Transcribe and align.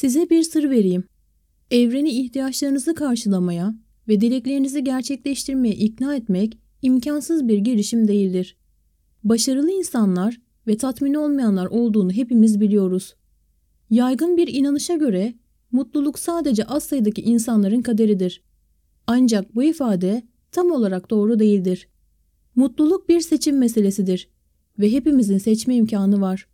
Size 0.00 0.30
bir 0.30 0.42
sır 0.42 0.70
vereyim. 0.70 1.04
Evreni 1.70 2.10
ihtiyaçlarınızı 2.10 2.94
karşılamaya 2.94 3.74
ve 4.08 4.20
dileklerinizi 4.20 4.84
gerçekleştirmeye 4.84 5.74
ikna 5.74 6.16
etmek 6.16 6.58
imkansız 6.82 7.48
bir 7.48 7.58
girişim 7.58 8.08
değildir. 8.08 8.56
Başarılı 9.24 9.70
insanlar 9.70 10.40
ve 10.66 10.76
tatmin 10.76 11.14
olmayanlar 11.14 11.66
olduğunu 11.66 12.12
hepimiz 12.12 12.60
biliyoruz. 12.60 13.14
Yaygın 13.90 14.36
bir 14.36 14.48
inanışa 14.48 14.96
göre 14.96 15.34
mutluluk 15.72 16.18
sadece 16.18 16.64
az 16.64 16.84
sayıdaki 16.84 17.22
insanların 17.22 17.82
kaderidir. 17.82 18.42
Ancak 19.06 19.54
bu 19.54 19.62
ifade 19.62 20.22
tam 20.52 20.70
olarak 20.70 21.10
doğru 21.10 21.38
değildir. 21.38 21.88
Mutluluk 22.54 23.08
bir 23.08 23.20
seçim 23.20 23.58
meselesidir 23.58 24.28
ve 24.78 24.92
hepimizin 24.92 25.38
seçme 25.38 25.74
imkanı 25.76 26.20
var. 26.20 26.48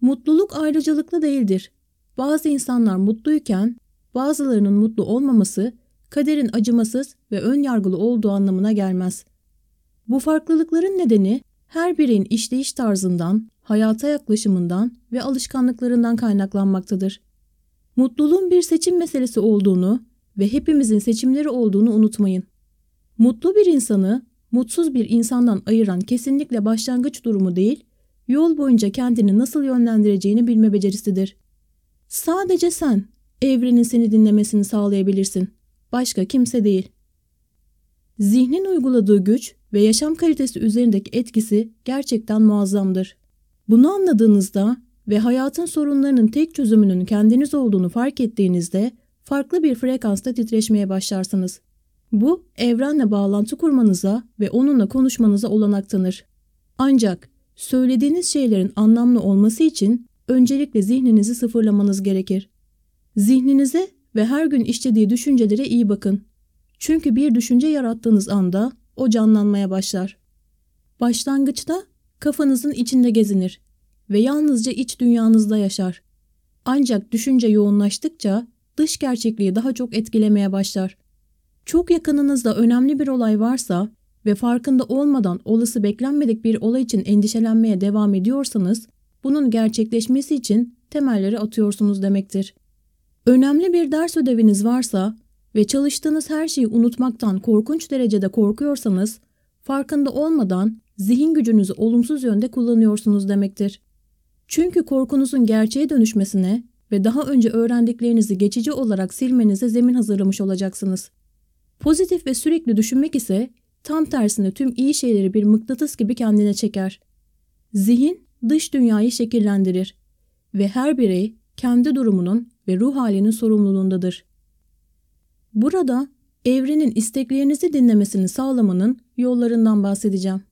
Mutluluk 0.00 0.56
ayrıcalıklı 0.56 1.22
değildir. 1.22 1.72
Bazı 2.18 2.48
insanlar 2.48 2.96
mutluyken 2.96 3.76
bazılarının 4.14 4.72
mutlu 4.72 5.04
olmaması 5.04 5.72
kaderin 6.10 6.50
acımasız 6.52 7.14
ve 7.32 7.40
ön 7.40 7.62
yargılı 7.62 7.96
olduğu 7.96 8.30
anlamına 8.30 8.72
gelmez. 8.72 9.24
Bu 10.08 10.18
farklılıkların 10.18 10.98
nedeni 10.98 11.40
her 11.66 11.98
bireyin 11.98 12.26
işleyiş 12.30 12.72
tarzından, 12.72 13.50
hayata 13.62 14.08
yaklaşımından 14.08 14.92
ve 15.12 15.22
alışkanlıklarından 15.22 16.16
kaynaklanmaktadır. 16.16 17.20
Mutluluğun 17.96 18.50
bir 18.50 18.62
seçim 18.62 18.98
meselesi 18.98 19.40
olduğunu 19.40 20.02
ve 20.38 20.52
hepimizin 20.52 20.98
seçimleri 20.98 21.48
olduğunu 21.48 21.92
unutmayın. 21.92 22.42
Mutlu 23.18 23.54
bir 23.54 23.66
insanı 23.66 24.22
mutsuz 24.52 24.94
bir 24.94 25.10
insandan 25.10 25.62
ayıran 25.66 26.00
kesinlikle 26.00 26.64
başlangıç 26.64 27.24
durumu 27.24 27.56
değil, 27.56 27.84
yol 28.28 28.56
boyunca 28.58 28.90
kendini 28.90 29.38
nasıl 29.38 29.64
yönlendireceğini 29.64 30.46
bilme 30.46 30.72
becerisidir. 30.72 31.36
Sadece 32.10 32.70
sen 32.70 33.04
evrenin 33.42 33.82
seni 33.82 34.12
dinlemesini 34.12 34.64
sağlayabilirsin. 34.64 35.48
Başka 35.92 36.24
kimse 36.24 36.64
değil. 36.64 36.88
Zihnin 38.18 38.64
uyguladığı 38.64 39.24
güç 39.24 39.54
ve 39.72 39.80
yaşam 39.80 40.14
kalitesi 40.14 40.60
üzerindeki 40.60 41.18
etkisi 41.18 41.72
gerçekten 41.84 42.42
muazzamdır. 42.42 43.16
Bunu 43.68 43.90
anladığınızda 43.90 44.76
ve 45.08 45.18
hayatın 45.18 45.64
sorunlarının 45.64 46.26
tek 46.26 46.54
çözümünün 46.54 47.04
kendiniz 47.04 47.54
olduğunu 47.54 47.88
fark 47.88 48.20
ettiğinizde 48.20 48.92
farklı 49.22 49.62
bir 49.62 49.74
frekansta 49.74 50.32
titreşmeye 50.32 50.88
başlarsınız. 50.88 51.60
Bu 52.12 52.44
evrenle 52.56 53.10
bağlantı 53.10 53.56
kurmanıza 53.56 54.24
ve 54.40 54.50
onunla 54.50 54.88
konuşmanıza 54.88 55.48
olanak 55.48 55.88
tanır. 55.88 56.24
Ancak 56.78 57.28
söylediğiniz 57.56 58.26
şeylerin 58.26 58.72
anlamlı 58.76 59.20
olması 59.20 59.62
için 59.62 60.09
öncelikle 60.30 60.82
zihninizi 60.82 61.34
sıfırlamanız 61.34 62.02
gerekir. 62.02 62.50
Zihninize 63.16 63.88
ve 64.14 64.26
her 64.26 64.46
gün 64.46 64.64
işlediği 64.64 65.10
düşüncelere 65.10 65.64
iyi 65.66 65.88
bakın. 65.88 66.24
Çünkü 66.78 67.16
bir 67.16 67.34
düşünce 67.34 67.66
yarattığınız 67.66 68.28
anda 68.28 68.72
o 68.96 69.08
canlanmaya 69.10 69.70
başlar. 69.70 70.18
Başlangıçta 71.00 71.82
kafanızın 72.20 72.72
içinde 72.72 73.10
gezinir 73.10 73.60
ve 74.10 74.18
yalnızca 74.20 74.72
iç 74.72 75.00
dünyanızda 75.00 75.58
yaşar. 75.58 76.02
Ancak 76.64 77.12
düşünce 77.12 77.48
yoğunlaştıkça 77.48 78.46
dış 78.76 78.98
gerçekliği 78.98 79.54
daha 79.54 79.72
çok 79.72 79.96
etkilemeye 79.96 80.52
başlar. 80.52 80.96
Çok 81.66 81.90
yakınınızda 81.90 82.56
önemli 82.56 82.98
bir 82.98 83.08
olay 83.08 83.40
varsa 83.40 83.88
ve 84.26 84.34
farkında 84.34 84.84
olmadan 84.84 85.40
olası 85.44 85.82
beklenmedik 85.82 86.44
bir 86.44 86.60
olay 86.60 86.82
için 86.82 87.04
endişelenmeye 87.04 87.80
devam 87.80 88.14
ediyorsanız, 88.14 88.88
bunun 89.24 89.50
gerçekleşmesi 89.50 90.34
için 90.34 90.76
temelleri 90.90 91.38
atıyorsunuz 91.38 92.02
demektir. 92.02 92.54
Önemli 93.26 93.72
bir 93.72 93.92
ders 93.92 94.16
ödeviniz 94.16 94.64
varsa 94.64 95.16
ve 95.54 95.66
çalıştığınız 95.66 96.30
her 96.30 96.48
şeyi 96.48 96.66
unutmaktan 96.66 97.38
korkunç 97.40 97.90
derecede 97.90 98.28
korkuyorsanız, 98.28 99.20
farkında 99.62 100.10
olmadan 100.10 100.80
zihin 100.96 101.34
gücünüzü 101.34 101.72
olumsuz 101.72 102.22
yönde 102.22 102.48
kullanıyorsunuz 102.50 103.28
demektir. 103.28 103.80
Çünkü 104.48 104.84
korkunuzun 104.84 105.46
gerçeğe 105.46 105.88
dönüşmesine 105.88 106.64
ve 106.92 107.04
daha 107.04 107.22
önce 107.22 107.50
öğrendiklerinizi 107.50 108.38
geçici 108.38 108.72
olarak 108.72 109.14
silmenize 109.14 109.68
zemin 109.68 109.94
hazırlamış 109.94 110.40
olacaksınız. 110.40 111.10
Pozitif 111.80 112.26
ve 112.26 112.34
sürekli 112.34 112.76
düşünmek 112.76 113.14
ise 113.14 113.50
tam 113.82 114.04
tersine 114.04 114.50
tüm 114.50 114.72
iyi 114.76 114.94
şeyleri 114.94 115.34
bir 115.34 115.44
mıknatıs 115.44 115.96
gibi 115.96 116.14
kendine 116.14 116.54
çeker. 116.54 117.00
Zihin 117.74 118.26
dış 118.48 118.74
dünyayı 118.74 119.12
şekillendirir 119.12 119.96
ve 120.54 120.68
her 120.68 120.98
birey 120.98 121.36
kendi 121.56 121.94
durumunun 121.94 122.52
ve 122.68 122.80
ruh 122.80 122.96
halinin 122.96 123.30
sorumluluğundadır. 123.30 124.24
Burada 125.54 126.08
evrenin 126.44 126.90
isteklerinizi 126.94 127.72
dinlemesini 127.72 128.28
sağlamanın 128.28 128.98
yollarından 129.16 129.82
bahsedeceğim. 129.82 130.42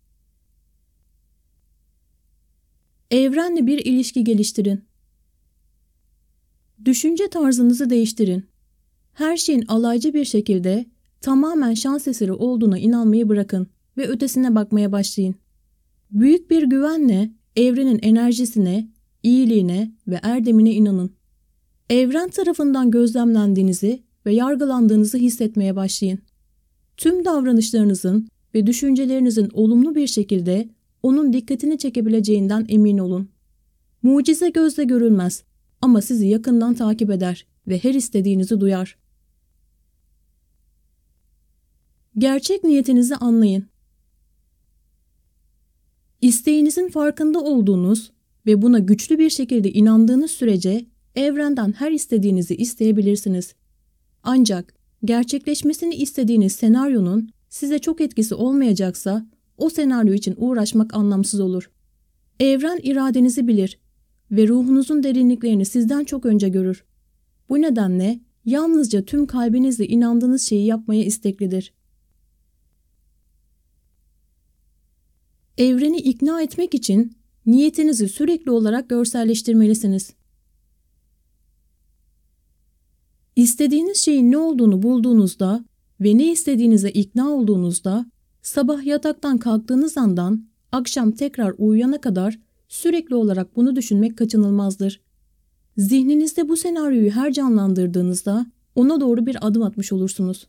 Evrenle 3.11 3.67
bir 3.67 3.79
ilişki 3.79 4.25
geliştirin. 4.25 4.85
Düşünce 6.85 7.31
tarzınızı 7.31 7.91
değiştirin. 7.91 8.47
Her 9.13 9.37
şeyin 9.37 9.67
alaycı 9.67 10.15
bir 10.15 10.25
şekilde 10.25 10.87
tamamen 11.21 11.75
şans 11.75 12.09
eseri 12.09 12.33
olduğuna 12.33 12.79
inanmayı 12.79 13.29
bırakın 13.29 13.67
ve 13.97 14.09
ötesine 14.09 14.55
bakmaya 14.55 14.93
başlayın. 14.93 15.35
Büyük 16.11 16.51
bir 16.51 16.63
güvenle 16.63 17.31
evrenin 17.59 17.99
enerjisine, 18.03 18.89
iyiliğine 19.23 19.93
ve 20.09 20.21
erdemine 20.23 20.73
inanın. 20.73 21.11
Evren 21.91 22.29
tarafından 22.29 22.91
gözlemlendiğinizi 22.91 24.03
ve 24.27 24.35
yargılandığınızı 24.35 25.19
hissetmeye 25.19 25.77
başlayın. 25.77 26.19
Tüm 26.97 27.25
davranışlarınızın 27.25 28.29
ve 28.55 28.67
düşüncelerinizin 28.67 29.49
olumlu 29.53 29.95
bir 29.95 30.07
şekilde 30.07 30.69
onun 31.03 31.33
dikkatini 31.33 31.79
çekebileceğinden 31.79 32.67
emin 32.69 32.99
olun. 32.99 33.29
Mucize 34.03 34.49
gözle 34.49 34.85
görülmez 34.85 35.43
ama 35.83 36.01
sizi 36.01 36.27
yakından 36.27 36.75
takip 36.75 37.11
eder 37.11 37.47
ve 37.69 37.79
her 37.79 37.95
istediğinizi 37.95 38.61
duyar. 38.61 38.99
Gerçek 42.19 42.65
niyetinizi 42.65 43.17
anlayın. 43.17 43.65
İsteğinizin 46.21 46.89
farkında 46.89 47.41
olduğunuz 47.41 48.13
ve 48.47 48.63
buna 48.63 48.79
güçlü 48.79 49.19
bir 49.19 49.31
şekilde 49.31 49.73
inandığınız 49.73 50.31
sürece 50.31 50.87
evrenden 51.15 51.73
her 51.73 51.93
istediğinizi 51.93 52.57
isteyebilirsiniz. 52.57 53.55
Ancak 54.23 54.75
gerçekleşmesini 55.05 55.95
istediğiniz 55.95 56.53
senaryonun 56.53 57.29
size 57.49 57.79
çok 57.79 58.01
etkisi 58.01 58.35
olmayacaksa 58.35 59.27
o 59.57 59.71
senaryo 59.71 60.15
için 60.15 60.35
uğraşmak 60.37 60.95
anlamsız 60.95 61.41
olur. 61.41 61.71
Evren 62.41 62.81
iradenizi 62.83 63.49
bilir 63.49 63.79
ve 64.31 64.49
ruhunuzun 64.49 65.03
derinliklerini 65.03 65.65
sizden 65.65 66.05
çok 66.05 66.27
önce 66.27 66.49
görür. 66.49 66.85
Bu 67.49 67.63
nedenle 67.63 68.21
yalnızca 68.45 69.05
tüm 69.05 69.27
kalbinizle 69.27 69.87
inandığınız 69.87 70.43
şeyi 70.43 70.67
yapmaya 70.67 71.05
isteklidir. 71.05 71.73
Evreni 75.59 75.97
ikna 75.97 76.43
etmek 76.43 76.75
için 76.75 77.17
niyetinizi 77.47 78.09
sürekli 78.09 78.51
olarak 78.51 78.89
görselleştirmelisiniz. 78.89 80.13
İstediğiniz 83.37 83.97
şeyin 83.97 84.33
ne 84.33 84.39
olduğunu 84.39 84.83
bulduğunuzda 84.83 85.65
ve 86.01 86.19
ne 86.19 86.33
istediğinize 86.33 86.91
ikna 86.91 87.31
olduğunuzda 87.31 88.07
sabah 88.43 88.85
yataktan 88.85 89.39
kalktığınız 89.39 89.99
andan 89.99 90.47
akşam 90.73 91.13
tekrar 91.13 91.55
uyuyana 91.59 92.01
kadar 92.01 92.39
sürekli 92.69 93.15
olarak 93.15 93.57
bunu 93.57 93.77
düşünmek 93.77 94.19
kaçınılmazdır. 94.19 95.01
Zihninizde 95.77 96.49
bu 96.49 96.57
senaryoyu 96.57 97.11
her 97.11 97.33
canlandırdığınızda 97.33 98.47
ona 98.75 99.01
doğru 99.01 99.27
bir 99.27 99.47
adım 99.47 99.63
atmış 99.63 99.93
olursunuz. 99.93 100.47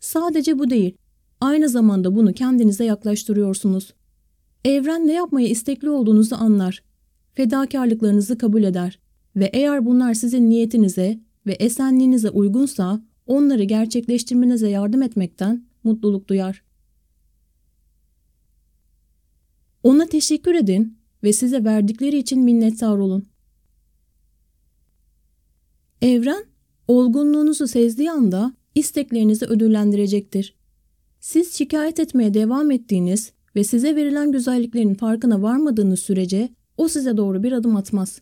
Sadece 0.00 0.58
bu 0.58 0.70
değil, 0.70 0.96
aynı 1.40 1.68
zamanda 1.68 2.16
bunu 2.16 2.32
kendinize 2.32 2.84
yaklaştırıyorsunuz. 2.84 3.92
Evren 4.66 5.06
ne 5.06 5.12
yapmaya 5.12 5.48
istekli 5.48 5.90
olduğunuzu 5.90 6.36
anlar, 6.36 6.82
fedakarlıklarınızı 7.32 8.38
kabul 8.38 8.62
eder 8.62 8.98
ve 9.36 9.50
eğer 9.52 9.86
bunlar 9.86 10.14
sizin 10.14 10.50
niyetinize 10.50 11.20
ve 11.46 11.52
esenliğinize 11.52 12.30
uygunsa 12.30 13.02
onları 13.26 13.62
gerçekleştirmenize 13.62 14.68
yardım 14.68 15.02
etmekten 15.02 15.66
mutluluk 15.84 16.28
duyar. 16.28 16.62
Ona 19.82 20.06
teşekkür 20.06 20.54
edin 20.54 20.98
ve 21.22 21.32
size 21.32 21.64
verdikleri 21.64 22.18
için 22.18 22.40
minnettar 22.40 22.98
olun. 22.98 23.26
Evren, 26.02 26.44
olgunluğunuzu 26.88 27.66
sezdiği 27.66 28.10
anda 28.10 28.54
isteklerinizi 28.74 29.46
ödüllendirecektir. 29.46 30.56
Siz 31.20 31.54
şikayet 31.54 32.00
etmeye 32.00 32.34
devam 32.34 32.70
ettiğiniz 32.70 33.35
ve 33.56 33.64
size 33.64 33.96
verilen 33.96 34.32
güzelliklerin 34.32 34.94
farkına 34.94 35.42
varmadığınız 35.42 36.00
sürece 36.00 36.48
o 36.76 36.88
size 36.88 37.16
doğru 37.16 37.42
bir 37.42 37.52
adım 37.52 37.76
atmaz. 37.76 38.20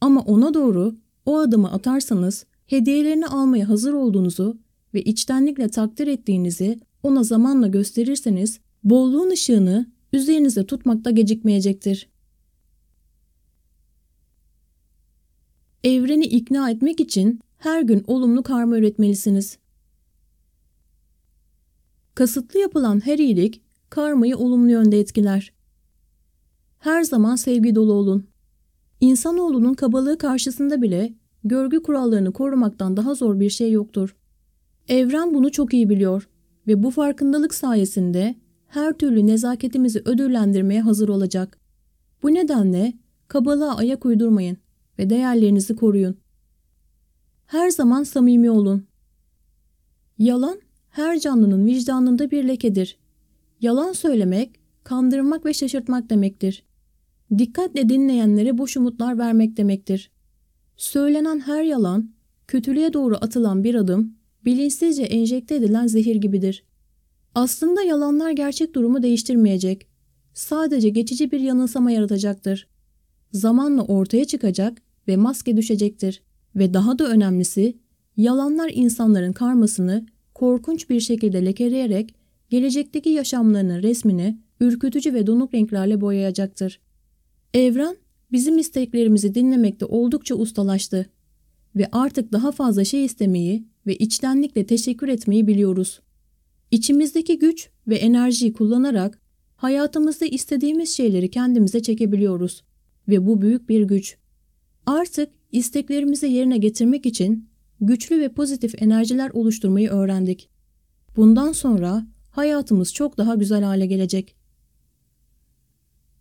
Ama 0.00 0.20
ona 0.20 0.54
doğru 0.54 0.94
o 1.26 1.38
adımı 1.38 1.72
atarsanız 1.72 2.46
hediyelerini 2.66 3.26
almaya 3.26 3.68
hazır 3.68 3.92
olduğunuzu 3.92 4.58
ve 4.94 5.02
içtenlikle 5.02 5.68
takdir 5.68 6.06
ettiğinizi 6.06 6.80
ona 7.02 7.22
zamanla 7.22 7.66
gösterirseniz 7.66 8.60
bolluğun 8.84 9.30
ışığını 9.30 9.86
üzerinizde 10.12 10.66
tutmakta 10.66 11.10
gecikmeyecektir. 11.10 12.08
Evreni 15.84 16.24
ikna 16.24 16.70
etmek 16.70 17.00
için 17.00 17.40
her 17.58 17.82
gün 17.82 18.04
olumlu 18.06 18.42
karma 18.42 18.78
üretmelisiniz. 18.78 19.58
Kasıtlı 22.14 22.58
yapılan 22.60 23.06
her 23.06 23.18
iyilik 23.18 23.60
karmayı 23.92 24.36
olumlu 24.36 24.70
yönde 24.70 25.00
etkiler. 25.00 25.52
Her 26.78 27.02
zaman 27.02 27.36
sevgi 27.36 27.74
dolu 27.74 27.92
olun. 27.92 28.26
İnsanoğlunun 29.00 29.74
kabalığı 29.74 30.18
karşısında 30.18 30.82
bile 30.82 31.14
görgü 31.44 31.82
kurallarını 31.82 32.32
korumaktan 32.32 32.96
daha 32.96 33.14
zor 33.14 33.40
bir 33.40 33.50
şey 33.50 33.72
yoktur. 33.72 34.16
Evren 34.88 35.34
bunu 35.34 35.52
çok 35.52 35.74
iyi 35.74 35.88
biliyor 35.88 36.28
ve 36.66 36.82
bu 36.82 36.90
farkındalık 36.90 37.54
sayesinde 37.54 38.34
her 38.66 38.92
türlü 38.92 39.26
nezaketimizi 39.26 40.02
ödüllendirmeye 40.04 40.80
hazır 40.80 41.08
olacak. 41.08 41.58
Bu 42.22 42.34
nedenle 42.34 42.92
kabalığa 43.28 43.76
ayak 43.76 44.06
uydurmayın 44.06 44.56
ve 44.98 45.10
değerlerinizi 45.10 45.76
koruyun. 45.76 46.16
Her 47.46 47.70
zaman 47.70 48.02
samimi 48.02 48.50
olun. 48.50 48.86
Yalan 50.18 50.60
her 50.90 51.18
canlının 51.20 51.66
vicdanında 51.66 52.30
bir 52.30 52.48
lekedir. 52.48 53.01
Yalan 53.62 53.92
söylemek, 53.92 54.50
kandırmak 54.84 55.46
ve 55.46 55.54
şaşırtmak 55.54 56.10
demektir. 56.10 56.64
Dikkatle 57.38 57.88
dinleyenlere 57.88 58.58
boş 58.58 58.76
umutlar 58.76 59.18
vermek 59.18 59.56
demektir. 59.56 60.10
Söylenen 60.76 61.40
her 61.40 61.62
yalan, 61.62 62.10
kötülüğe 62.48 62.92
doğru 62.92 63.16
atılan 63.16 63.64
bir 63.64 63.74
adım, 63.74 64.14
bilinçsizce 64.44 65.02
enjekte 65.02 65.54
edilen 65.54 65.86
zehir 65.86 66.16
gibidir. 66.16 66.64
Aslında 67.34 67.82
yalanlar 67.82 68.30
gerçek 68.30 68.74
durumu 68.74 69.02
değiştirmeyecek. 69.02 69.86
Sadece 70.34 70.88
geçici 70.88 71.30
bir 71.30 71.40
yanılsama 71.40 71.90
yaratacaktır. 71.90 72.68
Zamanla 73.32 73.82
ortaya 73.82 74.24
çıkacak 74.24 74.82
ve 75.08 75.16
maske 75.16 75.56
düşecektir. 75.56 76.22
Ve 76.56 76.74
daha 76.74 76.98
da 76.98 77.08
önemlisi, 77.08 77.78
yalanlar 78.16 78.70
insanların 78.74 79.32
karmasını 79.32 80.06
korkunç 80.34 80.90
bir 80.90 81.00
şekilde 81.00 81.44
lekeleyerek 81.44 82.21
gelecekteki 82.52 83.10
yaşamlarının 83.10 83.82
resmini 83.82 84.38
ürkütücü 84.60 85.14
ve 85.14 85.26
donuk 85.26 85.54
renklerle 85.54 86.00
boyayacaktır. 86.00 86.80
Evren 87.54 87.96
bizim 88.32 88.58
isteklerimizi 88.58 89.34
dinlemekte 89.34 89.84
oldukça 89.84 90.34
ustalaştı 90.34 91.06
ve 91.76 91.88
artık 91.92 92.32
daha 92.32 92.52
fazla 92.52 92.84
şey 92.84 93.04
istemeyi 93.04 93.64
ve 93.86 93.96
içtenlikle 93.96 94.66
teşekkür 94.66 95.08
etmeyi 95.08 95.46
biliyoruz. 95.46 96.00
İçimizdeki 96.70 97.38
güç 97.38 97.70
ve 97.88 97.96
enerjiyi 97.96 98.52
kullanarak 98.52 99.20
hayatımızda 99.56 100.26
istediğimiz 100.26 100.96
şeyleri 100.96 101.30
kendimize 101.30 101.82
çekebiliyoruz 101.82 102.62
ve 103.08 103.26
bu 103.26 103.42
büyük 103.42 103.68
bir 103.68 103.82
güç. 103.82 104.16
Artık 104.86 105.28
isteklerimizi 105.52 106.26
yerine 106.26 106.58
getirmek 106.58 107.06
için 107.06 107.48
güçlü 107.80 108.20
ve 108.20 108.28
pozitif 108.28 108.82
enerjiler 108.82 109.30
oluşturmayı 109.30 109.90
öğrendik. 109.90 110.48
Bundan 111.16 111.52
sonra 111.52 112.06
hayatımız 112.32 112.94
çok 112.94 113.18
daha 113.18 113.34
güzel 113.34 113.62
hale 113.62 113.86
gelecek. 113.86 114.41